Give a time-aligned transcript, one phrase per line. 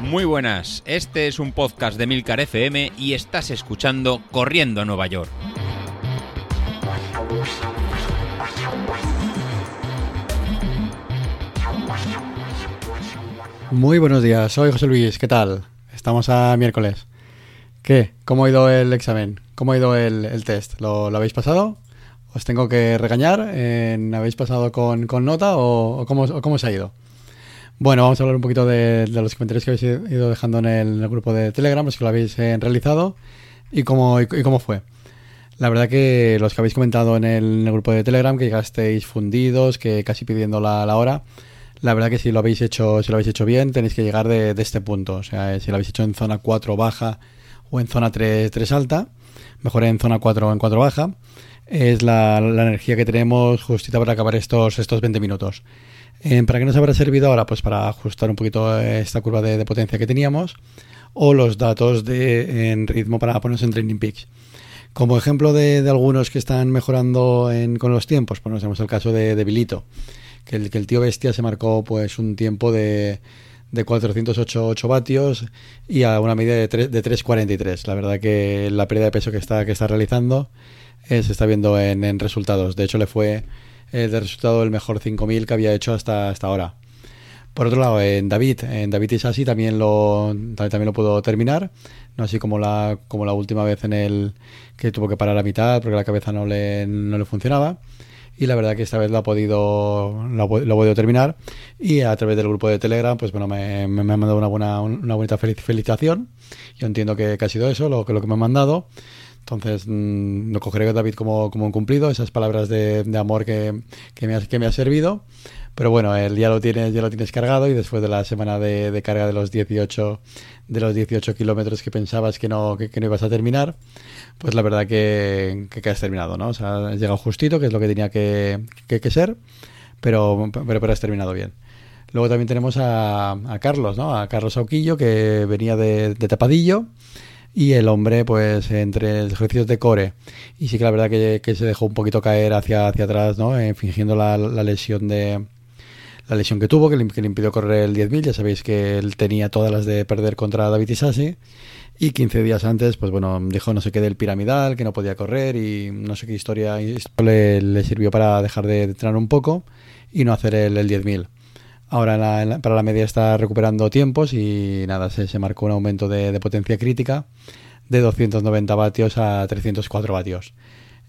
[0.00, 5.06] Muy buenas, este es un podcast de Milcar FM y estás escuchando Corriendo a Nueva
[5.06, 5.30] York.
[13.72, 15.64] Muy buenos días, soy José Luis, ¿qué tal?
[15.92, 17.06] Estamos a miércoles.
[17.82, 18.12] ¿Qué?
[18.24, 19.40] ¿Cómo ha ido el examen?
[19.54, 20.80] ¿Cómo ha ido el, test?
[20.80, 21.76] ¿Lo, habéis pasado?
[22.32, 23.40] ¿Os tengo que regañar?
[23.40, 26.92] ¿Habéis pasado con, nota o, cómo, se ha ido?
[27.78, 31.08] Bueno, vamos a hablar un poquito de, los comentarios que habéis ido dejando en el,
[31.08, 33.16] grupo de Telegram, los que lo habéis eh, realizado
[33.70, 34.80] y cómo, y, cómo fue.
[35.58, 39.76] La verdad que los que habéis comentado en el, grupo de Telegram, que llegasteis fundidos,
[39.76, 41.24] que casi pidiendo la, la hora,
[41.82, 44.26] la verdad que si lo habéis hecho, si lo habéis hecho bien, tenéis que llegar
[44.26, 45.16] de, este punto.
[45.16, 47.18] O sea, si lo habéis hecho en zona 4 baja
[47.70, 49.08] o en zona 3, 3 alta,
[49.60, 51.10] mejor en zona 4 o en 4 baja,
[51.66, 55.62] es la, energía que tenemos justita para acabar estos, estos 20 minutos.
[56.20, 57.46] Eh, ¿Para qué nos habrá servido ahora?
[57.46, 60.54] Pues para ajustar un poquito esta curva de, potencia que teníamos
[61.12, 64.28] o los datos de, en ritmo para ponernos en Training Peaks.
[64.92, 69.34] Como ejemplo de, algunos que están mejorando con los tiempos, pues tenemos el caso de,
[69.34, 69.44] de
[70.44, 73.20] que el, tío bestia se marcó pues un tiempo de,
[73.72, 75.46] de 408 vatios
[75.88, 77.86] y a una medida de, 3, de 3,43.
[77.86, 80.50] La verdad que la pérdida de peso que está, que está realizando
[81.08, 82.76] eh, se está viendo en, resultados.
[82.76, 83.44] De hecho, le fue
[83.92, 86.74] el de resultado el mejor 5000 que había hecho hasta, hasta ahora.
[87.56, 91.70] Por otro lado, en David, en David Isasi también lo, también lo pudo terminar,
[92.18, 94.34] no así como la, como la última vez en el
[94.76, 97.78] que tuvo que parar a mitad porque la cabeza no le, no le funcionaba.
[98.36, 101.36] Y la verdad que esta vez lo ha podido lo, ha podido terminar.
[101.78, 104.82] Y a través del grupo de Telegram pues bueno me, me, ha mandado una buena
[104.82, 106.28] una bonita felicitación.
[106.76, 108.88] Yo entiendo que, ha sido eso lo que lo que me ha mandado
[109.48, 113.82] entonces mmm, lo cogeré David como, como un cumplido esas palabras de, de amor que,
[114.14, 115.22] que, me ha, que me ha servido
[115.76, 118.58] pero bueno, el ya lo tienes, ya lo tienes cargado y después de la semana
[118.58, 120.20] de, de carga de los 18
[120.68, 123.76] de los 18 kilómetros que pensabas que no, que, no ibas a terminar,
[124.38, 126.48] pues la verdad que, que, has terminado, ¿no?
[126.48, 129.36] O sea, has llegado justito, que es lo que tenía que, que ser,
[130.00, 131.52] pero, pero, pero has terminado bien.
[132.12, 134.16] Luego también tenemos a, a Carlos, ¿no?
[134.16, 136.86] A Carlos Auquillo, que venía de, de, tapadillo.
[137.56, 140.12] Y el hombre, pues entre los ejercicios de core,
[140.58, 143.38] y sí que la verdad que, que se dejó un poquito caer hacia, hacia atrás,
[143.38, 143.58] ¿no?
[143.58, 145.42] Eh, fingiendo la, la lesión de,
[146.28, 148.22] la lesión que tuvo, que le, impidió correr el 10.000.
[148.22, 151.36] Ya sabéis que él tenía todas las de perder contra David Isasi.
[151.98, 155.14] Y 15 días antes, pues bueno, dijo no sé qué del piramidal, que no podía
[155.14, 159.64] correr y no sé qué historia le, sirvió para dejar de entrenar un poco
[160.12, 161.26] y no hacer el, el 10.000.
[161.88, 166.38] Ahora para la media está recuperando tiempos y nada, se, se marcó un aumento de,
[166.40, 167.26] potencia crítica
[167.88, 170.54] de 290 vatios a 304 vatios.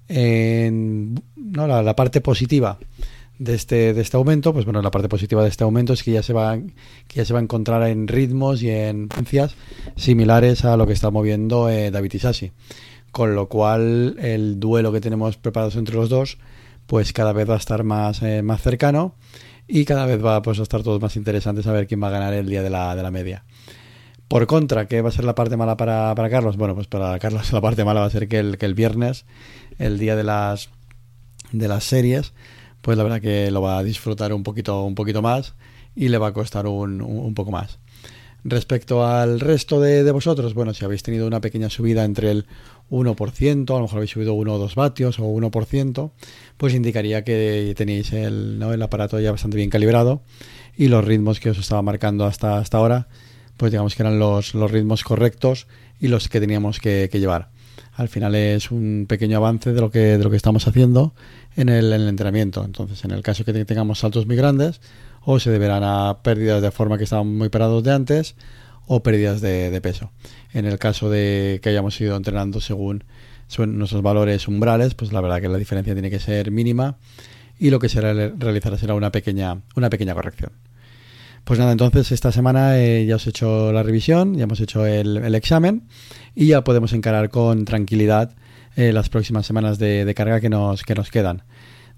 [0.08, 2.78] En, no, la, la parte positiva
[3.40, 6.12] de este, de este aumento, pues bueno, la parte positiva de este aumento es que
[6.12, 9.56] ya se va, que ya se va a encontrar en ritmos y en frecuencias
[9.96, 12.52] similares a lo que está moviendo eh, David Isasi.
[13.12, 16.38] Con lo cual el duelo que tenemos preparados entre los dos,
[16.86, 19.16] pues cada vez va a estar más, eh, más cercano
[19.68, 22.12] y cada vez va pues, a estar todos más interesantes a ver quién va a
[22.12, 23.44] ganar el día de la, de media.
[24.28, 26.58] Por contra, ¿qué va a ser la parte mala para, Carlos?
[26.58, 29.26] Bueno, pues para Carlos la parte mala va a ser que el, viernes,
[29.80, 30.70] el día de las,
[31.52, 32.34] de las series,
[32.82, 35.56] pues la verdad que lo va a disfrutar un poquito, un poquito más
[35.96, 37.80] y le va a costar un, un poco más.
[38.50, 42.46] Respecto al resto de, vosotros, bueno, si habéis tenido una pequeña subida entre el
[42.90, 46.12] 1%, a lo mejor habéis subido 1 o 2 vatios o 1%,
[46.58, 48.74] pues indicaría que tenéis el, ¿no?
[48.74, 50.22] el aparato ya bastante bien calibrado
[50.78, 53.08] y los ritmos que os estaba marcando hasta, hasta ahora,
[53.58, 55.68] pues digamos que eran los, los ritmos correctos
[56.00, 57.50] y los que teníamos que, que llevar
[57.98, 61.14] al final es un pequeño avance de lo que, de lo que estamos haciendo
[61.56, 62.64] en el, entrenamiento.
[62.64, 64.82] Entonces, en el caso que tengamos saltos muy grandes,
[65.26, 68.36] o se deberán a pérdidas de forma que estaban muy parados de antes,
[68.88, 70.12] o pérdidas de, peso.
[70.54, 73.04] En el caso de que hayamos ido entrenando según
[73.58, 76.98] nuestros valores umbrales, pues la verdad que la diferencia tiene que ser mínima
[77.60, 80.52] y lo que se realizará será una pequeña, una pequeña corrección.
[81.44, 84.86] Pues nada, entonces esta semana eh, ya os he hecho la revisión, ya hemos hecho
[84.86, 85.84] el, examen
[86.36, 88.36] y ya podemos encarar con tranquilidad
[88.76, 91.44] eh, las próximas semanas de, carga que nos, que nos quedan.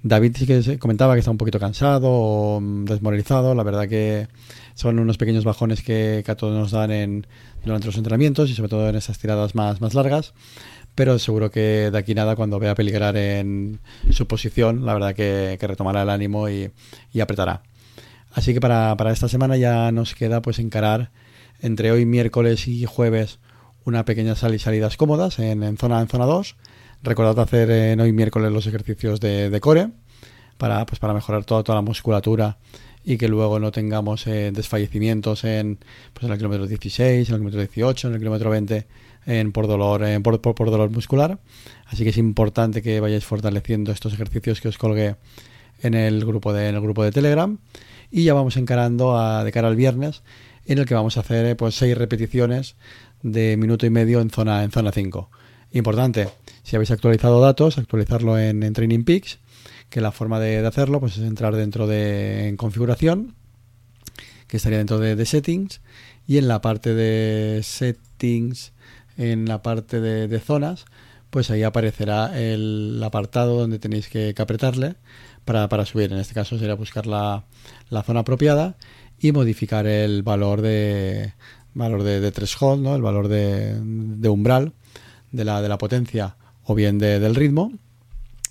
[0.02, 3.54] David sí que comentaba que está un poquito cansado o mm, desmoralizado.
[3.56, 4.28] La verdad que
[4.76, 7.28] son unos pequeños bajones que, a todos nos dan en,
[7.64, 10.34] durante los entrenamientos y sobre todo en esas tiradas más, más largas.
[10.96, 13.80] Pero seguro que de aquí nada, cuando vea peligrar en
[14.10, 16.72] su posición, la verdad que, retomará el ánimo y
[17.22, 17.64] apretará.
[18.32, 21.12] Así que para, esta semana ya nos queda pues encarar
[21.62, 23.40] entre hoy miércoles y jueves
[23.86, 26.56] una pequeña sal y salidas cómodas en, zona en zona 2.
[27.02, 29.90] Recordad hacer en hoy miércoles los ejercicios de, core
[30.58, 32.58] para, pues para mejorar toda, toda la musculatura
[33.06, 35.80] y que luego no tengamos eh, desfallecimientos en,
[36.14, 38.88] pues en el kilómetro 16, en el kilómetro 18, en el kilómetro 20
[39.26, 41.40] en, por, dolor, por, por, dolor muscular.
[41.86, 45.16] Así que es importante que vayáis fortaleciendo estos ejercicios que os colgué
[45.82, 47.58] en el grupo de, en el grupo de Telegram.
[48.12, 50.24] Y ya vamos encarando a, de cara al viernes,
[50.66, 52.76] en el que vamos a hacer pues seis repeticiones
[53.22, 55.30] de minuto y medio en zona, en zona 5.
[55.72, 56.30] Importante,
[56.64, 59.38] si habéis actualizado datos, actualizarlo en, Training Peaks,
[59.90, 63.36] que la forma de, hacerlo pues es entrar dentro de configuración,
[64.48, 65.82] que estaría dentro de, settings,
[66.26, 68.74] y en la parte de settings,
[69.18, 70.86] en la parte de, zonas,
[71.30, 74.96] pues ahí aparecerá el apartado donde tenéis que, apretarle
[75.46, 76.12] para, subir.
[76.12, 77.46] En este caso sería buscar la,
[78.06, 78.76] zona apropiada
[79.20, 81.34] y modificar el valor de
[81.76, 82.96] valor de, de threshold, ¿no?
[82.96, 84.74] el valor de umbral
[85.32, 87.72] de la, de la potencia o bien del ritmo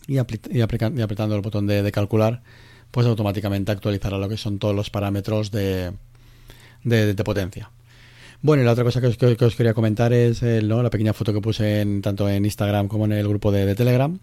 [0.06, 2.42] y, y, apretando el botón de, calcular
[2.90, 5.92] pues automáticamente actualizará lo que son todos los parámetros de,
[6.84, 7.70] de, potencia.
[8.40, 9.08] Bueno, y la otra cosa que
[9.44, 10.82] os, quería comentar es ¿no?
[10.82, 14.18] la pequeña foto que puse en, tanto en Instagram como en el grupo de, Telegram.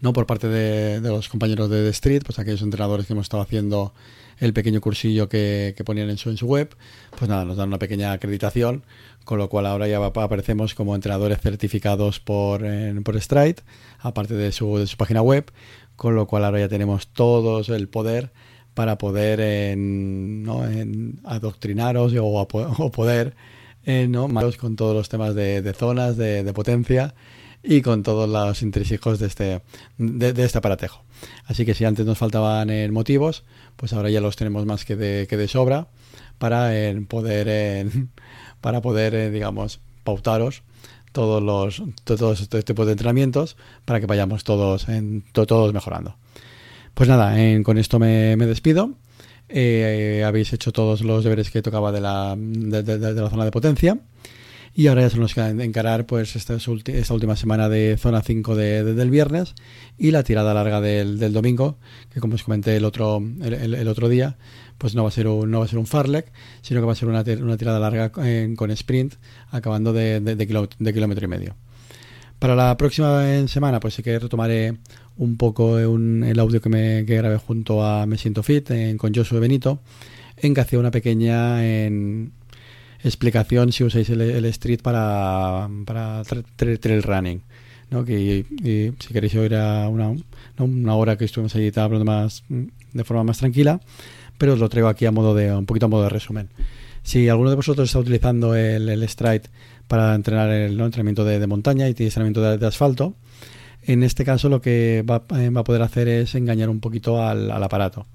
[0.00, 0.12] ¿No?
[0.12, 3.92] Por parte de, los compañeros de The Street, pues aquellos entrenadores que hemos estado haciendo
[4.38, 6.74] el pequeño cursillo que, ponían en su, en su web,
[7.18, 8.82] pues nada, nos dan una pequeña acreditación,
[9.24, 12.62] con lo cual ahora ya aparecemos como entrenadores certificados por,
[13.04, 13.62] por Stride,
[14.00, 15.50] aparte de su, de su página web,
[15.96, 18.32] con lo cual ahora ya tenemos todos el poder
[18.74, 20.66] para poder ¿no?
[20.66, 23.34] en adoctrinaros o, o poder
[23.84, 24.28] eh, ¿no?
[24.58, 27.14] con todos los temas de, zonas, de, de potencia
[27.62, 29.62] y con todos los intrínsecos de este,
[29.98, 31.02] de, este aparatejo.
[31.46, 33.44] Así que si antes nos faltaban eh, motivos,
[33.76, 35.86] pues ahora ya los tenemos más que de, que de sobra
[36.38, 37.88] para eh, poder, eh,
[38.60, 40.62] para poder digamos, pautaros
[41.12, 46.16] todos los todos estos tipos de entrenamientos para que vayamos todos en, todos mejorando.
[46.94, 48.90] Pues nada, con esto me, despido.
[49.48, 53.98] habéis hecho todos los deberes que tocaba de la, de la zona de potencia.
[54.74, 58.56] Y ahora ya se nos queda encarar pues esta, esta última semana de zona 5
[58.56, 59.54] de, del viernes
[59.98, 61.76] y la tirada larga del, domingo,
[62.10, 64.38] que como os comenté el otro, el, otro día,
[64.78, 66.32] pues no va a ser un, no va a ser un farlek,
[66.62, 69.14] sino que va a ser una, una tirada larga con sprint,
[69.50, 71.54] acabando de, de, kilómetro, y medio.
[72.38, 74.78] Para la próxima semana, pues sí que retomaré
[75.18, 79.38] un poco el audio que me que grabé junto a Me Siento Fit con Josué
[79.38, 79.80] Benito,
[80.38, 82.32] en que hacía una pequeña en,
[83.04, 86.22] explicación si usáis el, Street para, para
[86.56, 87.42] trail running.
[87.90, 88.04] ¿no?
[88.04, 88.44] Que
[88.98, 90.14] si queréis oír a una,
[90.58, 93.80] una hora que estuvimos allí hablando más de forma más tranquila,
[94.38, 96.48] pero os lo traigo aquí a modo de un poquito a modo de resumen.
[97.02, 99.42] Si alguno de vosotros está utilizando el, el Stride
[99.88, 103.14] para entrenar el entrenamiento de, montaña y entrenamiento de, asfalto,
[103.82, 107.22] en este caso lo que va, eh, va, a poder hacer es engañar un poquito
[107.22, 108.06] al, al aparato.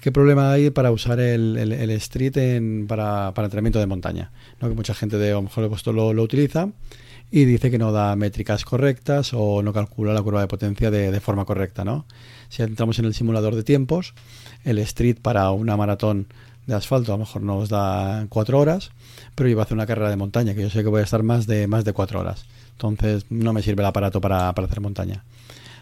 [0.00, 4.30] ¿Qué problema hay para usar el, street en, para, para, entrenamiento de montaña?
[4.60, 4.68] ¿no?
[4.68, 6.68] Que mucha gente de a lo mejor lo, lo, utiliza
[7.32, 11.20] y dice que no da métricas correctas o no calcula la curva de potencia de,
[11.20, 11.84] forma correcta.
[11.84, 12.06] ¿no?
[12.48, 14.14] Si entramos en el simulador de tiempos,
[14.64, 16.28] el street para una maratón
[16.66, 18.92] de asfalto a lo mejor nos da cuatro horas,
[19.34, 21.24] pero iba a hacer una carrera de montaña, que yo sé que voy a estar
[21.24, 22.44] más de, más de cuatro horas.
[22.72, 25.24] Entonces no me sirve el aparato para, para hacer montaña.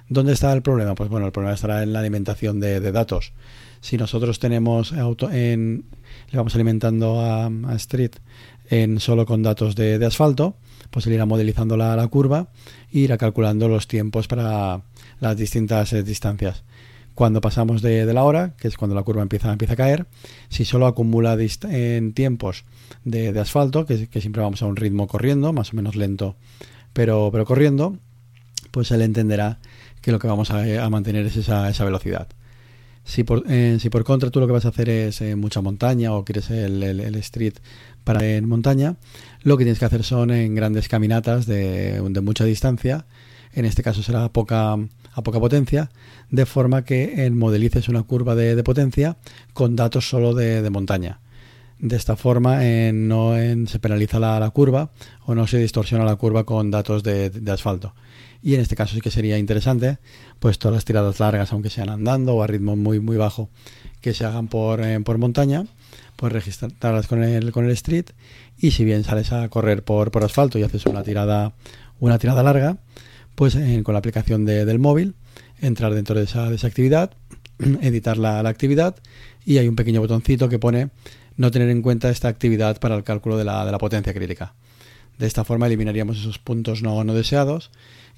[0.09, 0.95] ¿Dónde está el problema?
[0.95, 3.33] Pues bueno, el problema estará en la alimentación de datos
[3.81, 5.85] si nosotros tenemos auto en,
[6.31, 8.13] le vamos alimentando a, Street
[8.69, 10.57] en solo con datos de, asfalto,
[10.91, 12.49] pues él irá modelizando la, curva
[12.93, 14.83] e irá calculando los tiempos para
[15.21, 16.65] las distintas eh, distancias.
[17.15, 20.07] Cuando pasamos de, la hora, que es cuando la curva empieza, a caer,
[20.51, 22.65] si solo acumula en tiempos
[23.05, 26.37] de, asfalto, que, siempre vamos a un ritmo corriendo, más o menos lento,
[26.93, 27.97] pero, pero corriendo,
[28.71, 29.61] pues él entenderá
[30.03, 32.29] que lo que vamos a, mantener es esa, esa velocidad.
[33.07, 35.61] Si por, eh, si por contra tú lo que vas a hacer es eh, mucha
[35.61, 37.55] montaña o quieres el, street
[38.03, 38.97] para en montaña,
[39.45, 43.07] lo que tienes que hacer son en grandes caminatas de, mucha distancia.
[43.53, 45.89] En este caso será a poca, a poca potencia,
[46.31, 49.17] de forma que modelices una curva de, potencia
[49.53, 51.21] con datos solo de montaña.
[51.79, 52.61] De esta forma
[52.93, 53.35] no
[53.67, 54.91] se penaliza la, curva
[55.27, 57.95] o no se distorsiona la curva con datos de, de asfalto.
[58.43, 59.99] Y en este caso sí que sería interesante
[60.39, 63.51] pues todas las tiradas largas aunque sean andando o a ritmo muy muy bajo
[64.01, 65.67] que se hagan por, eh, por montaña
[66.17, 68.07] pues registrarlas con el, con el street.
[68.57, 71.55] Y si bien sales a correr por, por asfalto y haces una tirada
[71.99, 72.79] una tirada larga
[73.35, 75.15] pues eh, con la aplicación de, del móvil
[75.61, 77.13] entrar dentro de esa, de esa actividad
[77.83, 78.97] editar la, la, actividad
[79.45, 80.91] y hay un pequeño botoncito que pone
[81.37, 84.55] no tener en cuenta esta actividad para el cálculo de la, de la potencia crítica
[85.19, 87.71] de esta forma eliminaríamos esos puntos no, no deseados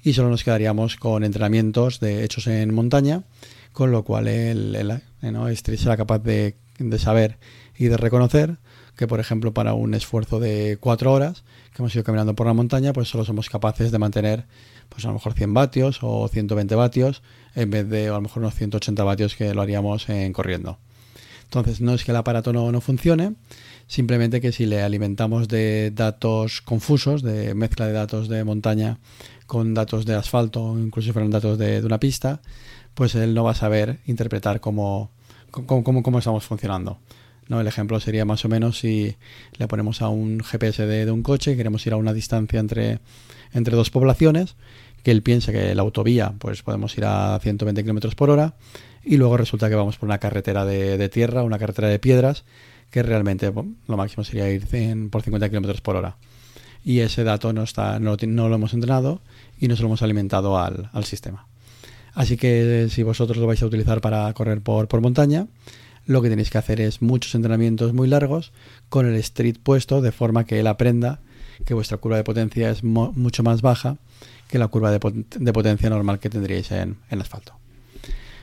[0.03, 3.23] y solo nos quedaríamos con entrenamientos de hechos en montaña
[3.73, 5.55] con lo cual el, el, ¿no?
[5.55, 7.37] será capaz de, de saber
[7.77, 8.57] y de reconocer
[8.99, 12.53] que, por ejemplo, para un esfuerzo de 4 horas que hemos ido caminando por la
[12.53, 14.43] montaña, pues solo somos capaces de mantener,
[14.89, 17.23] pues a lo mejor 100 vatios o 120 vatios
[17.55, 20.79] en vez de a lo mejor unos 180 vatios que lo haríamos en corriendo.
[21.45, 23.35] Entonces, no es que el aparato no, no funcione,
[23.87, 28.97] simplemente que si le alimentamos de datos confusos, de mezcla de datos de montaña
[29.47, 32.41] con datos de asfalto, incluso si fueran datos de, de una pista,
[32.95, 35.09] pues él no va a saber interpretar cómo,
[35.51, 36.99] cómo, cómo estamos funcionando.
[37.49, 37.59] ¿No?
[37.59, 39.15] El ejemplo sería más o menos si
[39.57, 42.99] le ponemos a un GPS de, un coche, queremos ir a una distancia entre,
[43.51, 44.55] entre dos poblaciones,
[45.03, 48.55] que él piensa que la autovía pues podemos ir a 120 km por hora
[49.03, 52.45] y luego resulta que vamos por una carretera de, tierra, una carretera de piedras,
[52.91, 54.65] que realmente lo máximo sería ir
[55.09, 56.17] por 50 km por hora.
[56.83, 59.21] Y ese dato no, está, no, no, lo hemos entrenado
[59.59, 61.47] y no se lo hemos alimentado al, al sistema.
[62.13, 65.47] Así que si vosotros lo vais a utilizar para correr por, por montaña,
[66.05, 68.51] lo que tenéis que hacer es muchos entrenamientos muy largos
[68.89, 71.19] con el street puesto de forma que él aprenda
[71.65, 73.97] que vuestra curva de potencia es mucho más baja
[74.47, 77.53] que la curva de, pot de potencia normal que tendríais en, en, asfalto.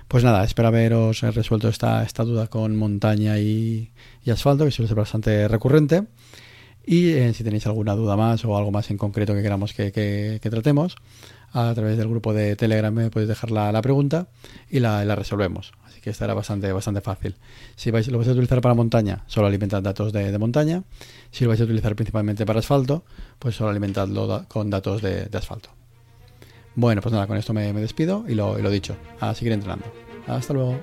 [0.06, 3.90] Pues nada, espero haberos resuelto esta, esta duda con montaña y,
[4.24, 6.04] y, asfalto, que suele ser bastante recurrente.
[6.86, 9.90] Y eh, si tenéis alguna duda más o algo más en concreto que queramos que,
[9.90, 10.96] que, que tratemos,
[11.52, 14.28] a través del grupo de Telegram me podéis dejar la, la pregunta
[14.70, 15.72] y la, la, resolvemos.
[16.06, 17.34] Que estará bastante, bastante fácil.
[17.74, 20.84] Si lo vais a utilizar para montaña, solo alimentad datos de, montaña.
[21.32, 23.02] Si lo vais a utilizar principalmente para asfalto,
[23.40, 25.70] pues solo alimentadlo con datos de, asfalto.
[26.76, 29.86] Bueno, pues nada, con esto me, despido y lo dicho, a seguir entrenando.
[30.28, 30.78] Hasta luego.